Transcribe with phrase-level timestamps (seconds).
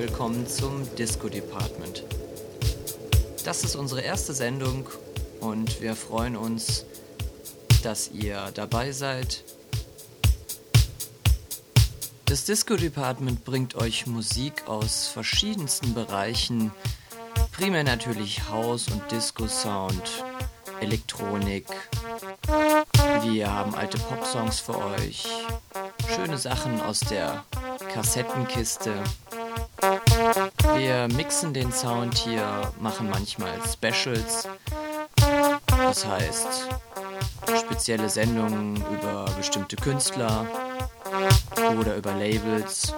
[0.00, 2.04] willkommen zum Disco Department.
[3.44, 4.88] Das ist unsere erste Sendung
[5.40, 6.86] und wir freuen uns,
[7.82, 9.44] dass ihr dabei seid.
[12.24, 16.72] Das Disco Department bringt euch Musik aus verschiedensten Bereichen,
[17.52, 20.24] primär natürlich House und Disco Sound,
[20.80, 21.66] Elektronik.
[23.20, 25.28] Wir haben alte Popsongs für euch,
[26.16, 27.44] schöne Sachen aus der
[27.92, 28.94] Kassettenkiste.
[30.76, 34.48] Wir mixen den Sound hier, machen manchmal Specials.
[35.68, 36.68] Das heißt,
[37.58, 40.46] spezielle Sendungen über bestimmte Künstler
[41.78, 42.92] oder über Labels.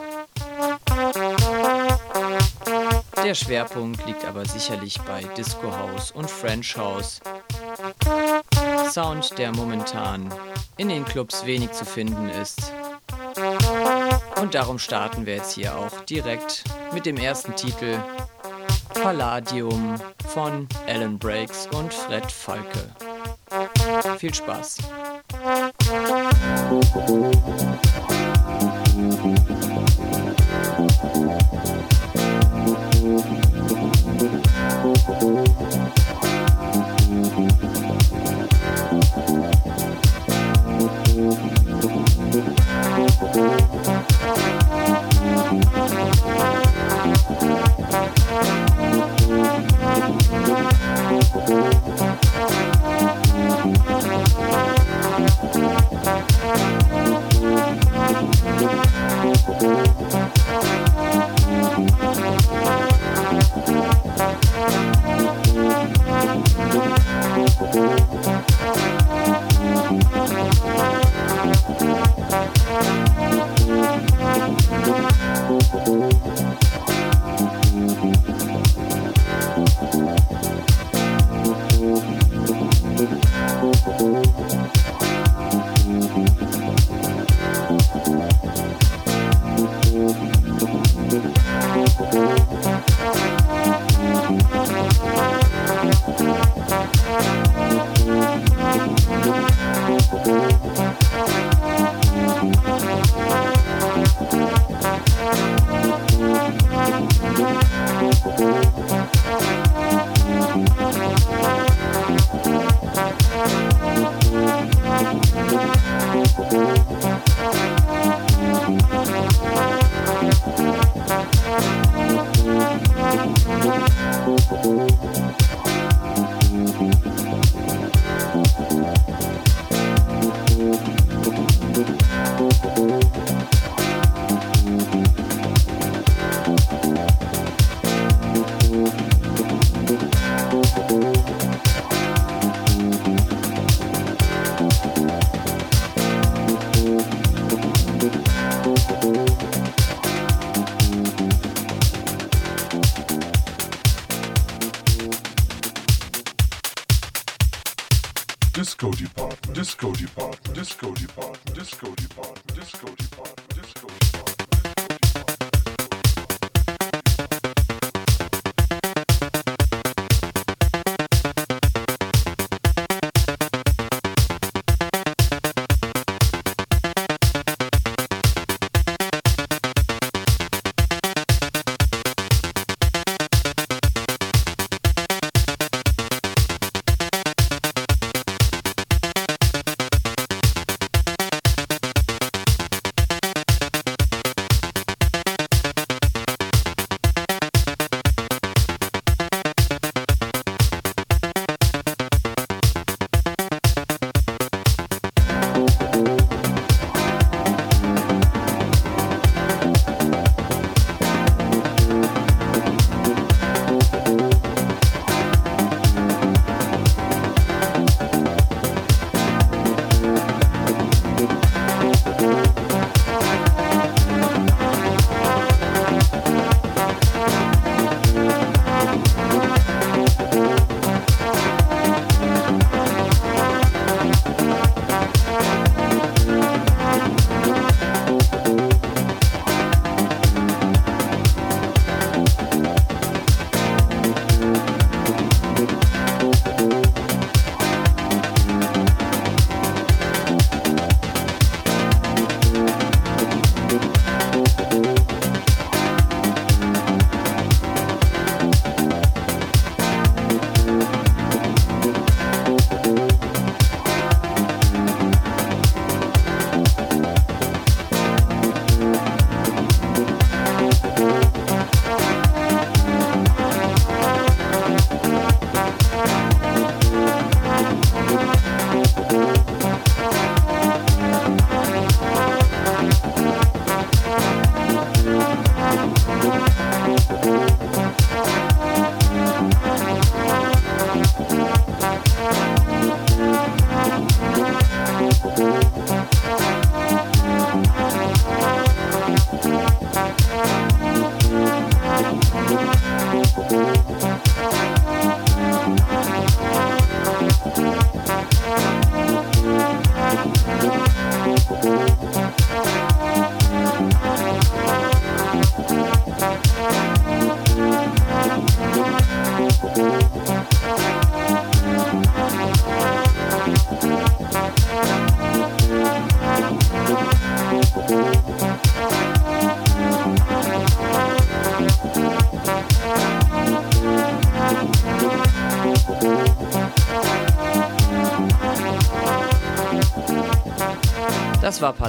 [3.24, 7.20] Der Schwerpunkt liegt aber sicherlich bei Disco House und French House.
[8.90, 10.34] Sound, der momentan
[10.76, 12.72] in den Clubs wenig zu finden ist.
[14.40, 17.98] Und darum starten wir jetzt hier auch direkt mit dem ersten Titel
[18.94, 19.96] Palladium
[20.28, 22.90] von Alan Breaks und Fred Falke.
[24.18, 24.78] Viel Spaß!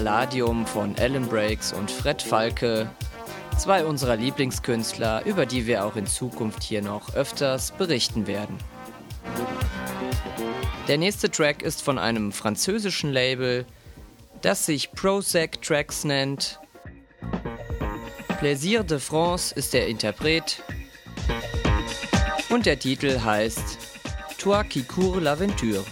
[0.03, 2.89] Palladium von Alan Breaks und Fred Falke,
[3.57, 8.57] zwei unserer Lieblingskünstler, über die wir auch in Zukunft hier noch öfters berichten werden.
[10.89, 13.65] Der nächste Track ist von einem französischen Label,
[14.41, 16.59] das sich Prozac Tracks nennt.
[18.39, 20.61] Plaisir de France ist der Interpret
[22.49, 23.77] und der Titel heißt
[24.37, 25.85] Toi qui cours l'aventure.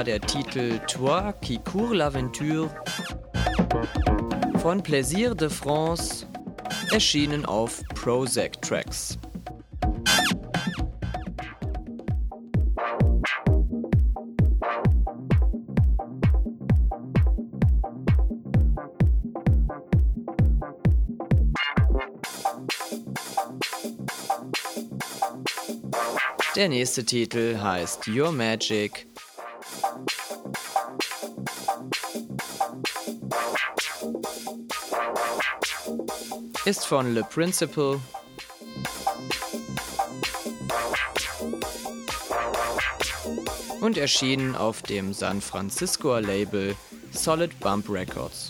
[0.00, 2.70] War der Titel Toi qui cours l'aventure
[4.54, 6.26] von Plaisir de France,
[6.90, 9.18] erschienen auf Prozac Tracks.
[26.56, 29.09] Der nächste Titel heißt Your Magic.
[36.70, 37.98] Ist von Le Principal.
[43.80, 46.76] Und erschienen auf dem San Franciscoer Label
[47.10, 48.49] Solid Bump Records.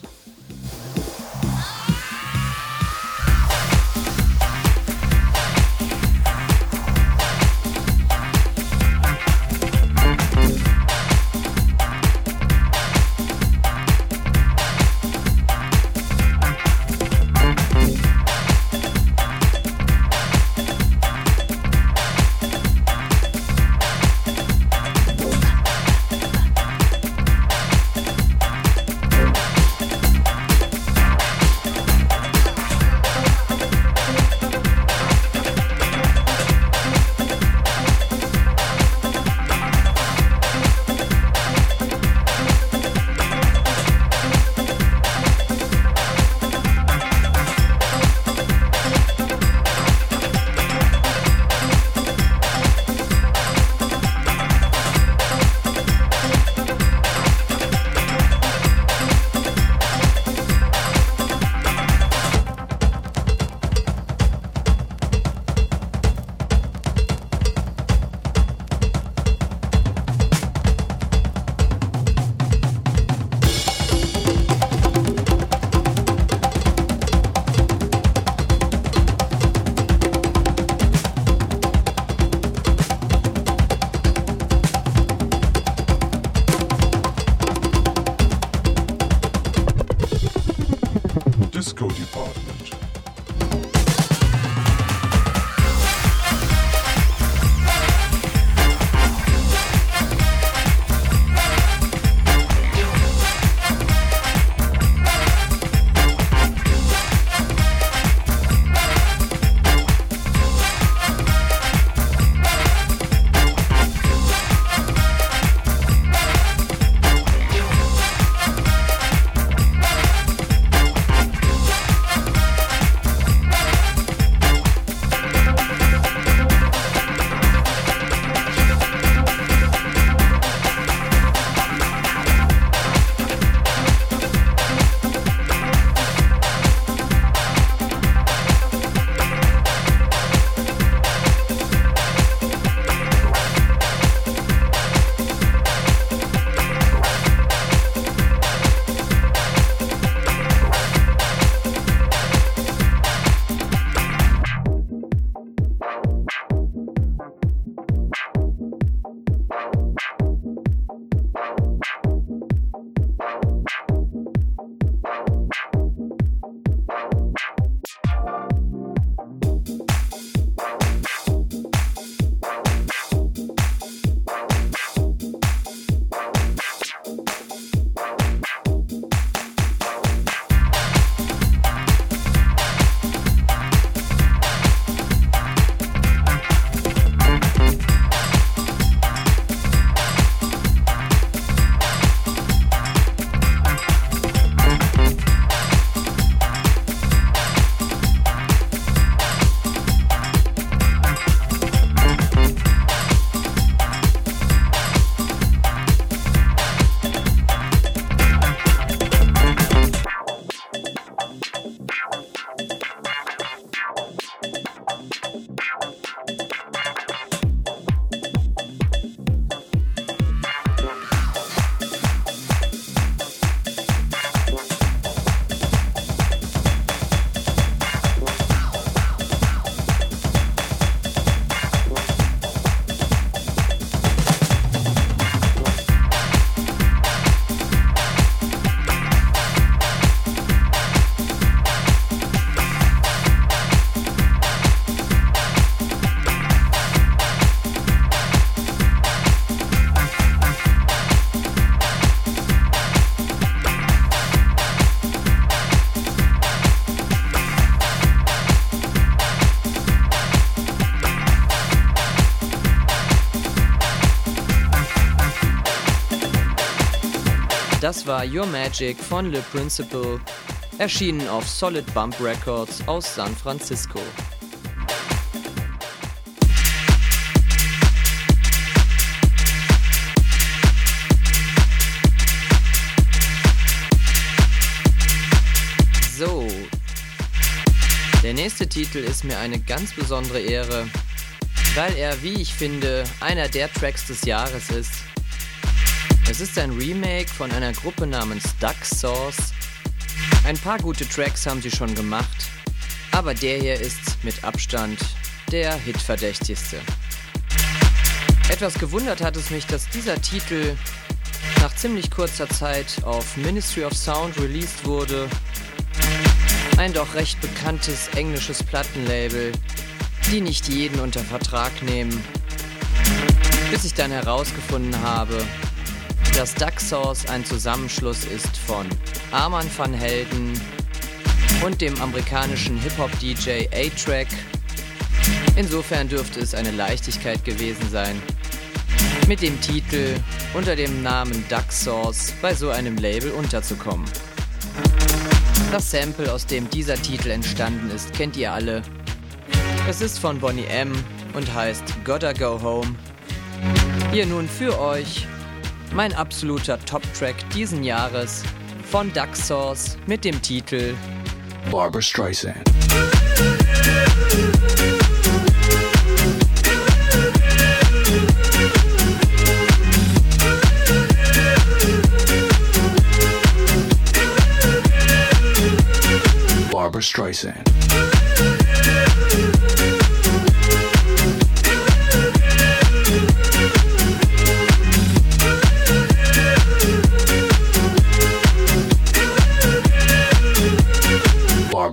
[268.11, 270.19] War Your Magic von Le Principal,
[270.79, 274.01] erschienen auf Solid Bump Records aus San Francisco.
[286.19, 286.49] So,
[288.25, 290.89] der nächste Titel ist mir eine ganz besondere Ehre,
[291.77, 295.00] weil er, wie ich finde, einer der Tracks des Jahres ist.
[296.31, 299.53] Es ist ein Remake von einer Gruppe namens Duck Sauce.
[300.45, 302.47] Ein paar gute Tracks haben sie schon gemacht,
[303.11, 305.01] aber der hier ist mit Abstand
[305.51, 306.77] der hitverdächtigste.
[308.49, 310.77] Etwas gewundert hat es mich, dass dieser Titel
[311.61, 315.29] nach ziemlich kurzer Zeit auf Ministry of Sound released wurde.
[316.77, 319.51] Ein doch recht bekanntes englisches Plattenlabel,
[320.31, 322.23] die nicht jeden unter Vertrag nehmen.
[323.73, 325.45] Bis ich dann herausgefunden habe,
[326.41, 328.87] dass Duck Sauce ein Zusammenschluss ist von
[329.31, 330.59] Arman van Helden
[331.63, 334.29] und dem amerikanischen Hip-Hop-DJ A-Track.
[335.57, 338.23] Insofern dürfte es eine Leichtigkeit gewesen sein,
[339.29, 340.15] mit dem Titel
[340.55, 344.07] unter dem Namen Duck Sauce bei so einem Label unterzukommen.
[345.71, 348.81] Das Sample, aus dem dieser Titel entstanden ist, kennt ihr alle.
[349.87, 350.91] Es ist von Bonnie M
[351.35, 352.95] und heißt Gotta Go Home.
[354.11, 355.27] Hier nun für euch
[355.95, 358.43] mein absoluter Top-Track diesen Jahres
[358.91, 360.95] von Duck Sauce mit dem Titel
[361.71, 362.65] Barbara Streisand.
[376.73, 378.20] Barbara Streisand.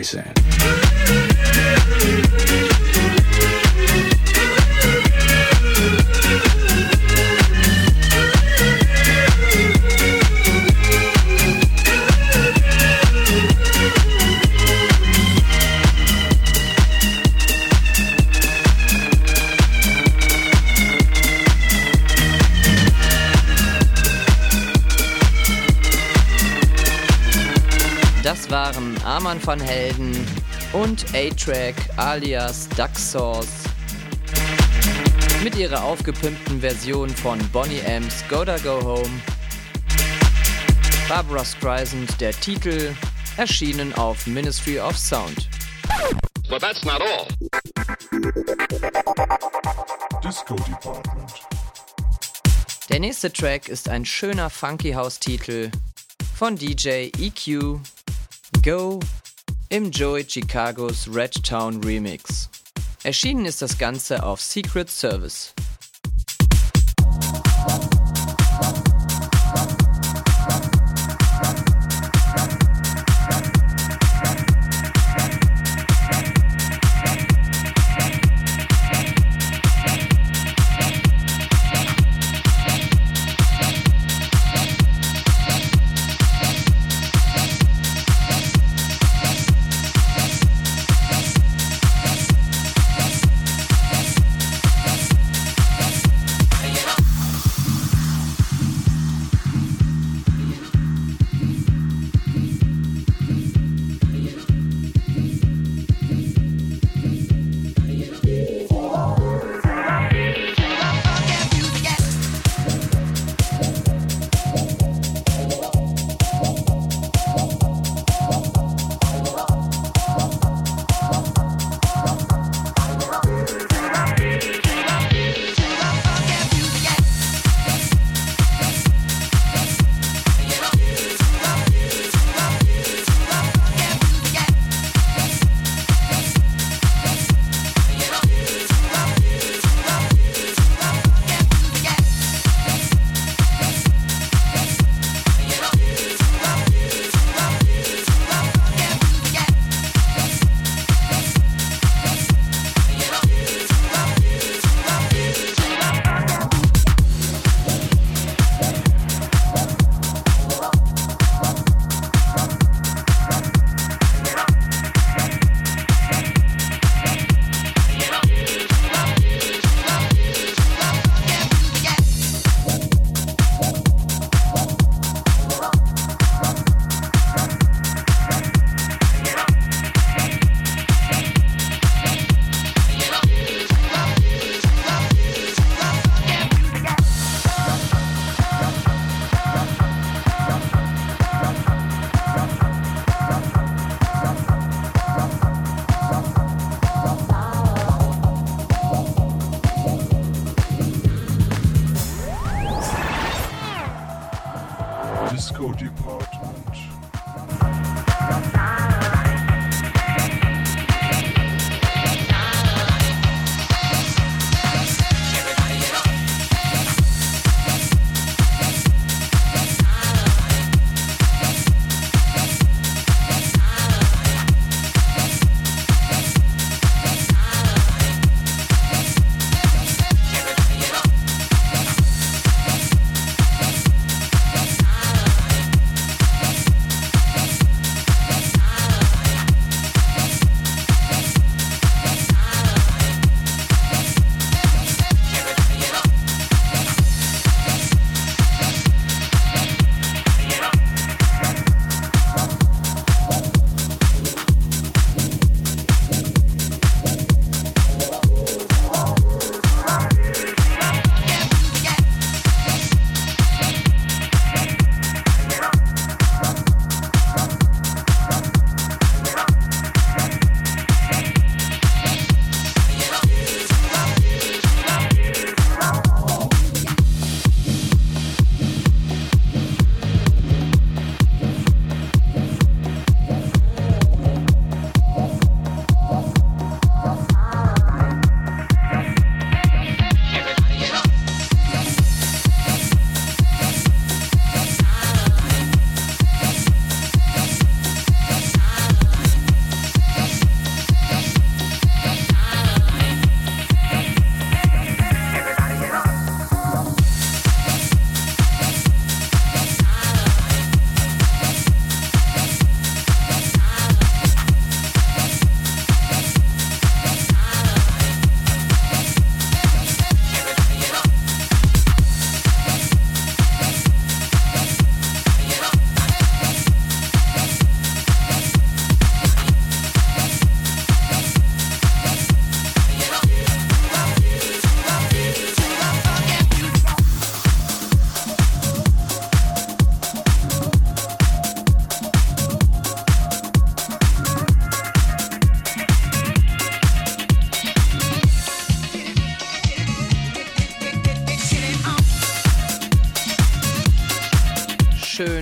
[0.00, 0.39] Streisand.
[29.30, 30.26] Arman van Helden
[30.72, 33.62] und A-Track alias Duck Sauce
[35.44, 39.22] mit ihrer aufgepimpten Version von Bonnie M's Gotta Go Home.
[41.08, 42.92] Barbara Streisand der Titel,
[43.36, 45.48] erschienen auf Ministry of Sound.
[46.48, 47.28] But that's not all.
[50.24, 51.30] Disco Department.
[52.88, 55.70] Der nächste Track ist ein schöner Funky House-Titel
[56.34, 57.78] von DJ EQ
[58.62, 58.98] Go
[59.72, 62.50] im Joey Chicagos Red Town Remix.
[63.04, 65.54] Erschienen ist das Ganze auf Secret Service.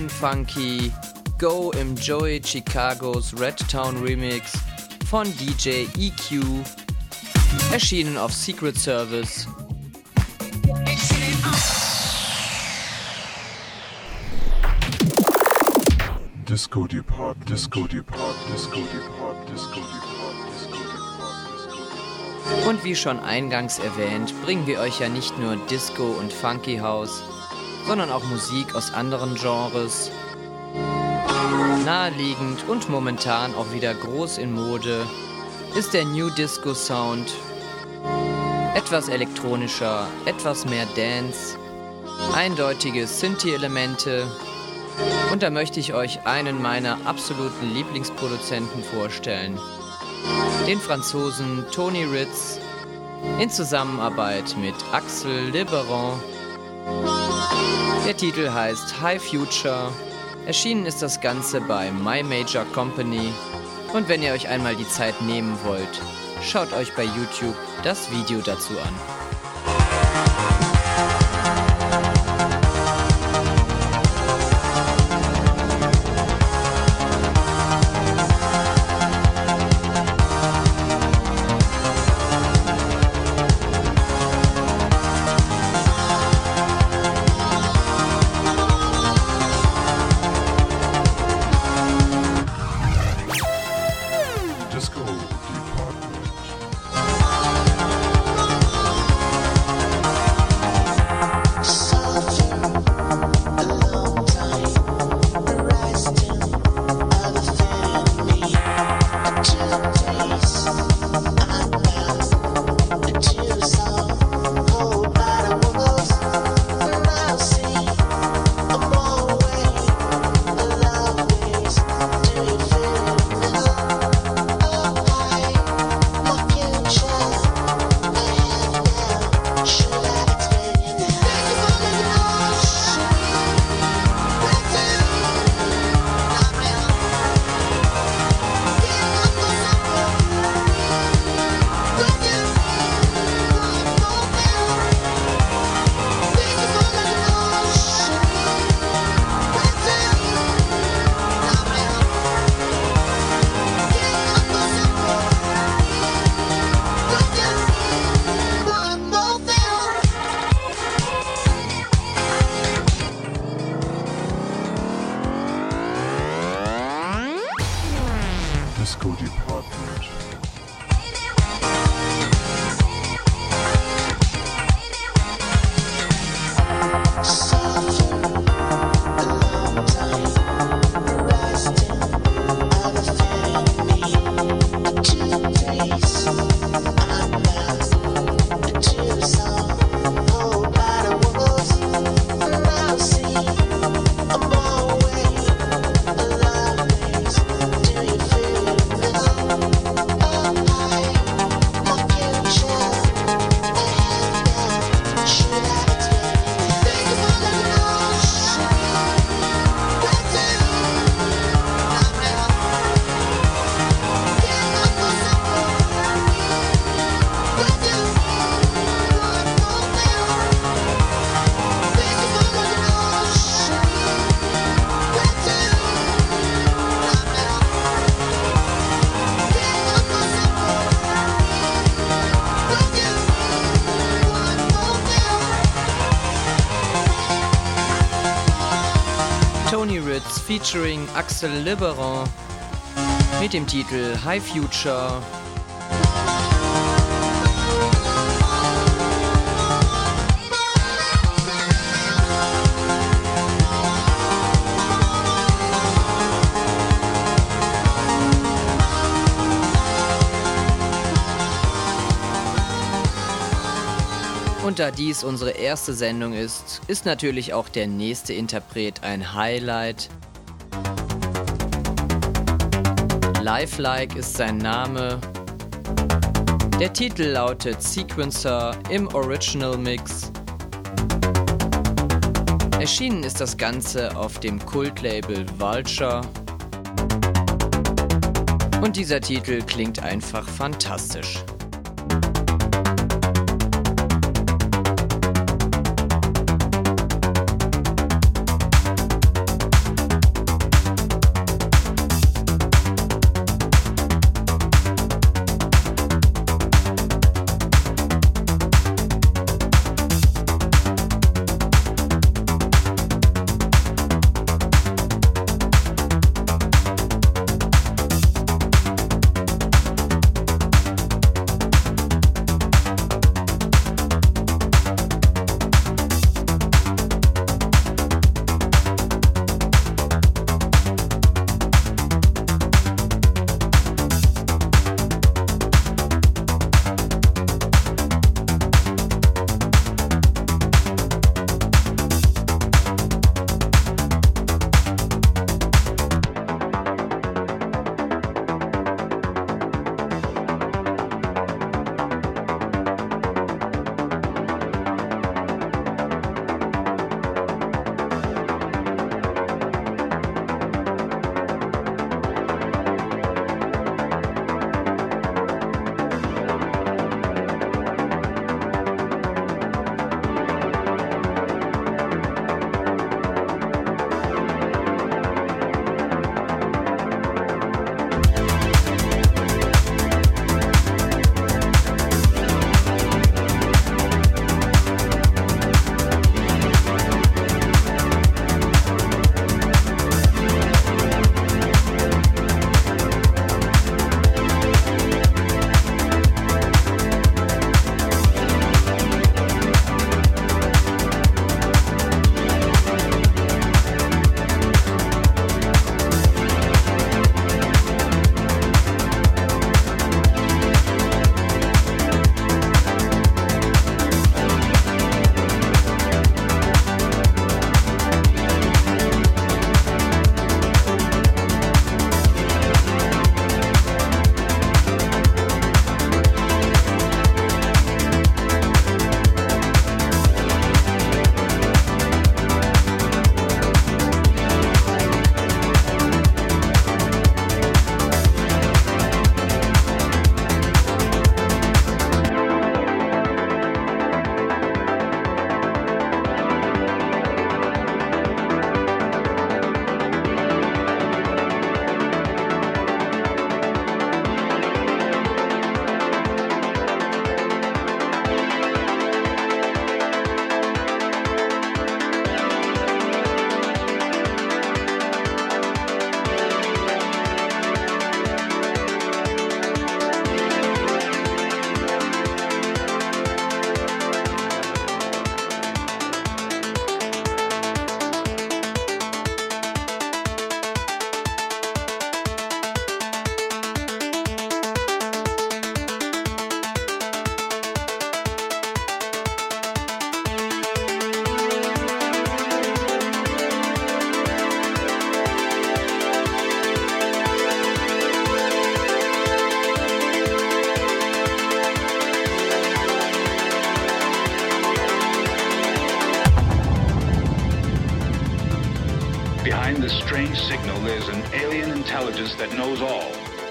[0.09, 0.91] Schön funky
[1.37, 4.53] Go im Joey Chicagos Red Town Remix
[5.09, 6.43] von DJ EQ,
[7.71, 9.47] erschienen auf Secret Service.
[16.47, 19.99] Disco Depart, Disco Depart, Disco Depart, Disco Depart.
[22.67, 27.23] Und wie schon eingangs erwähnt, bringen wir euch ja nicht nur Disco und Funky House,
[27.85, 30.11] sondern auch Musik aus anderen Genres.
[31.85, 35.05] Naheliegend und momentan auch wieder groß in Mode
[35.75, 37.33] ist der New Disco Sound.
[38.75, 41.57] Etwas elektronischer, etwas mehr Dance,
[42.33, 44.27] eindeutige Synthie-Elemente.
[45.31, 49.59] Und da möchte ich euch einen meiner absoluten Lieblingsproduzenten vorstellen.
[50.67, 52.59] Den Franzosen Tony Ritz
[53.39, 56.19] in Zusammenarbeit mit Axel Liberon.
[58.05, 59.91] Der Titel heißt High Future.
[60.47, 63.31] Erschienen ist das Ganze bei My Major Company.
[63.93, 66.01] Und wenn ihr euch einmal die Zeit nehmen wollt,
[66.41, 70.68] schaut euch bei YouTube das Video dazu an.
[241.19, 242.29] Axel Liberon
[243.41, 245.21] mit dem Titel High Future.
[264.65, 270.09] Und da dies unsere erste Sendung ist, ist natürlich auch der nächste Interpret ein Highlight.
[273.51, 275.19] Lifelike ist sein Name.
[276.79, 280.31] Der Titel lautet Sequencer im Original Mix.
[282.79, 286.21] Erschienen ist das Ganze auf dem Kultlabel Vulture.
[288.83, 291.43] Und dieser Titel klingt einfach fantastisch.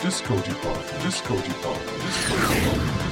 [0.02, 3.07] Disco Depot, Disco Depot, Disco Depot.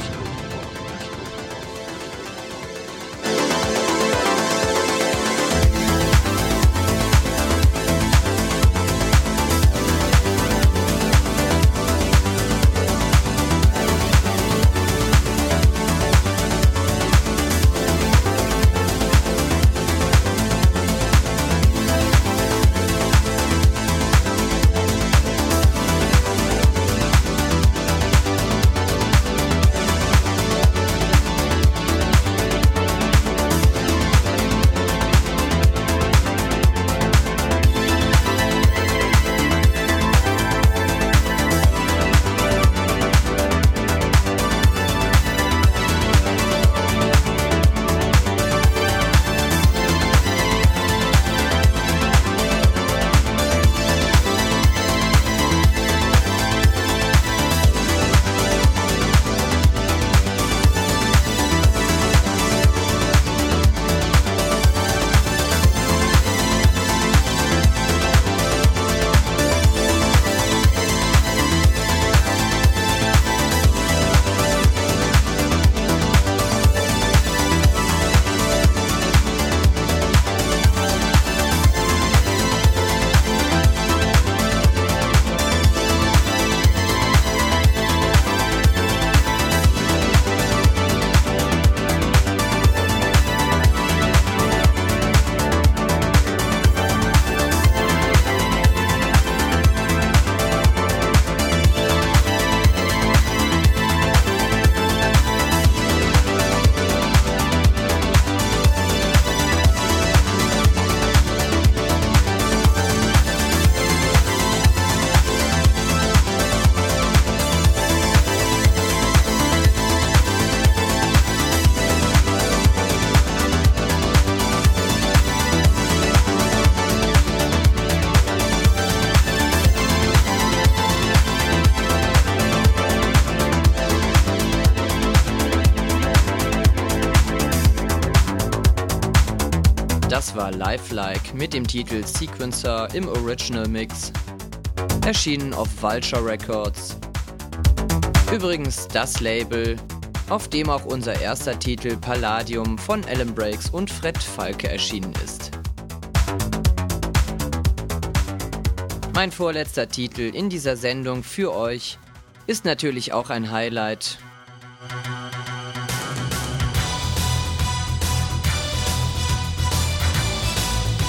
[140.57, 144.11] Lifelike mit dem Titel Sequencer im Original Mix.
[145.05, 146.97] Erschienen auf Vulture Records.
[148.33, 149.77] Übrigens das Label,
[150.31, 155.51] auf dem auch unser erster Titel Palladium von Alan Breaks und Fred Falke erschienen ist.
[159.15, 161.99] Mein vorletzter Titel in dieser Sendung für euch
[162.47, 164.19] ist natürlich auch ein Highlight.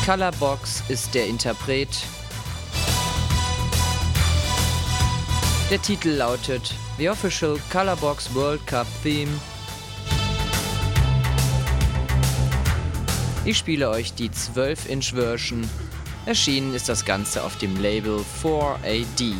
[0.08, 1.89] Colorbox ist der Interpret.
[5.70, 9.30] Der Titel lautet The Official Colorbox World Cup Theme.
[13.43, 15.70] Ich spiele euch die 12-Inch-Version.
[16.26, 19.34] Erschienen ist das Ganze auf dem Label 4AD.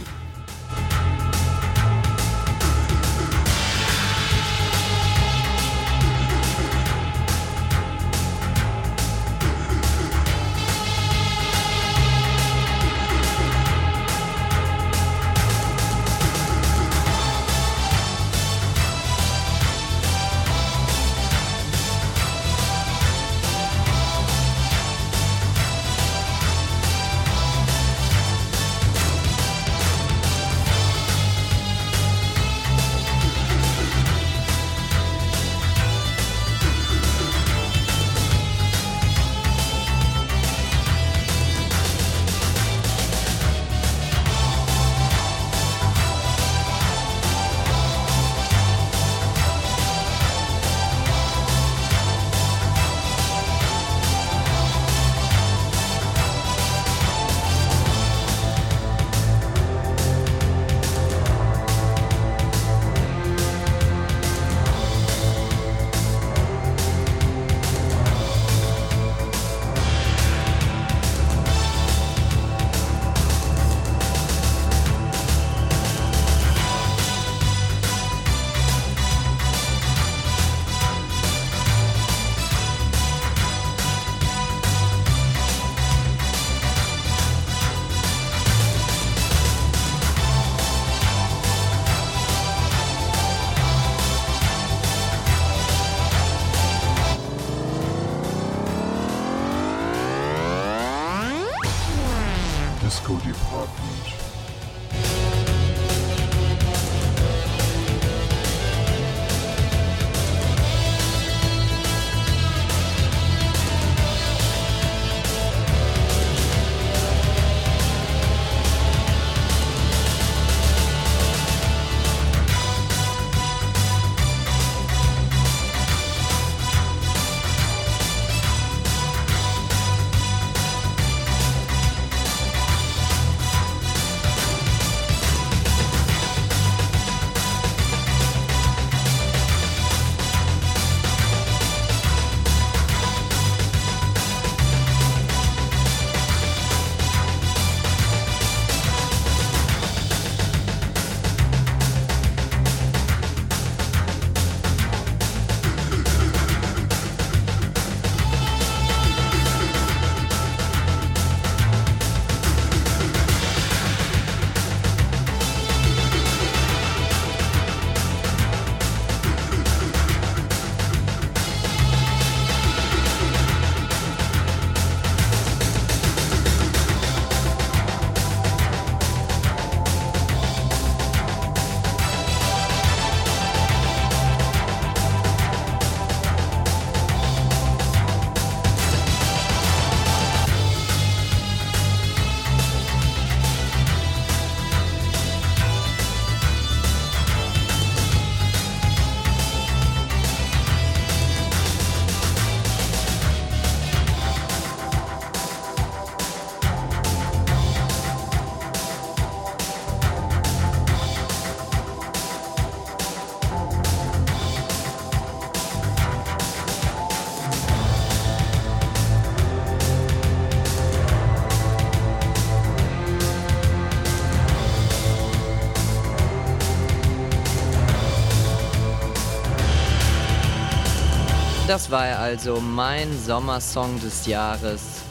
[231.78, 235.03] Das war also mein Sommersong des Jahres.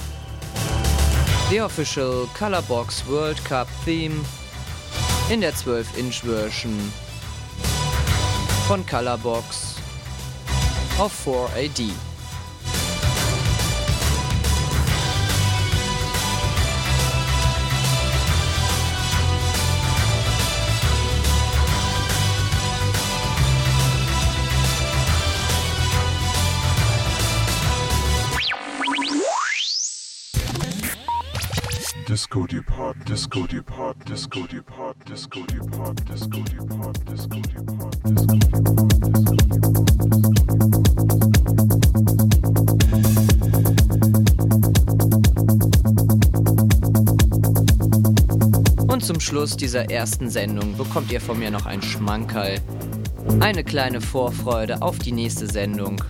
[1.48, 4.16] The Official Colorbox World Cup Theme
[5.30, 6.92] in der 12-Inch-Version
[8.66, 9.76] von Colorbox
[10.98, 11.92] auf 4AD.
[32.16, 38.36] Disco Depart, Disco Depart, Disco Depart, Disco Depart, Disco Depart, Disco Depart, Disco
[48.90, 52.62] Und zum Schluss dieser ersten Sendung bekommt ihr von mir noch ein Schmankerl.
[53.40, 56.02] Eine kleine Vorfreude auf die nächste Sendung.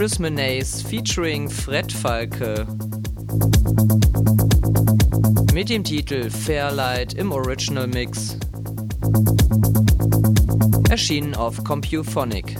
[0.00, 2.66] Chris Menace featuring Fred Falke
[5.52, 8.38] mit dem Titel Fairlight im Original Mix.
[10.88, 12.56] Erschienen auf Compuphonic.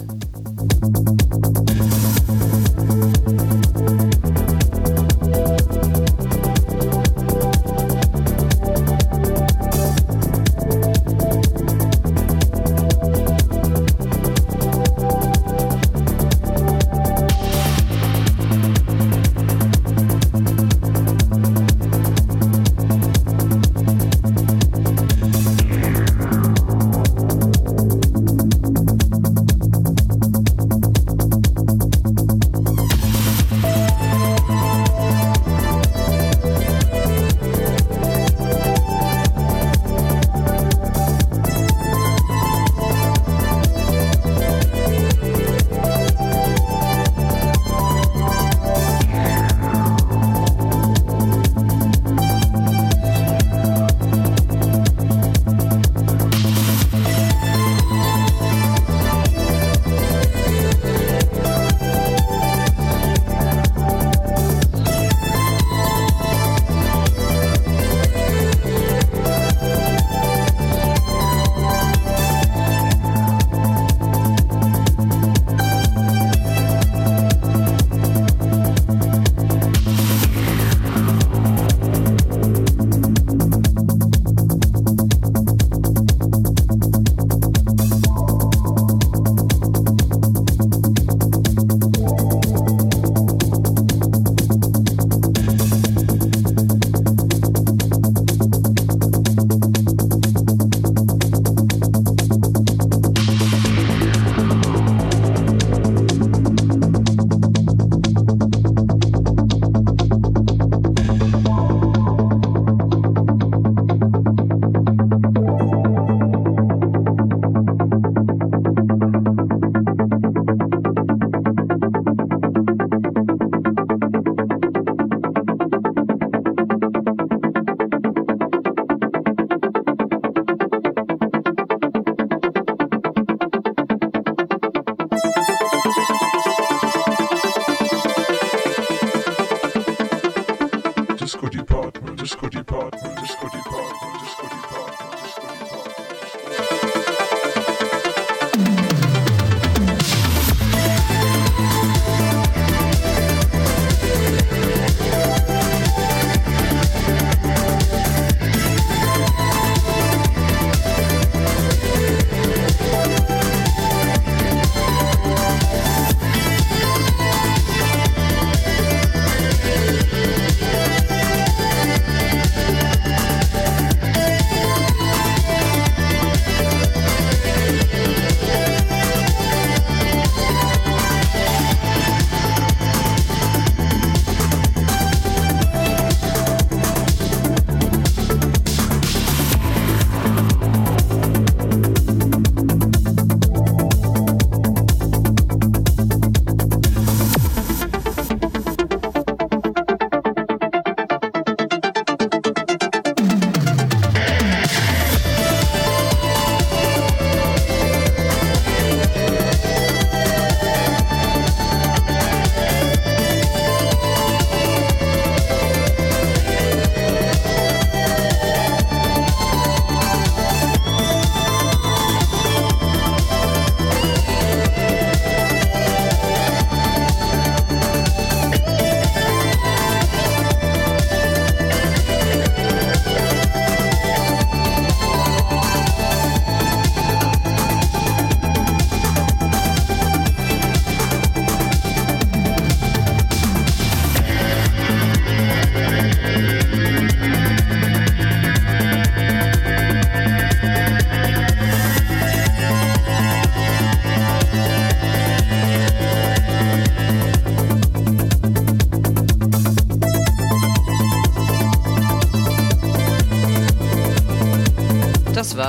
[142.21, 144.90] disco department, disco department, disco department.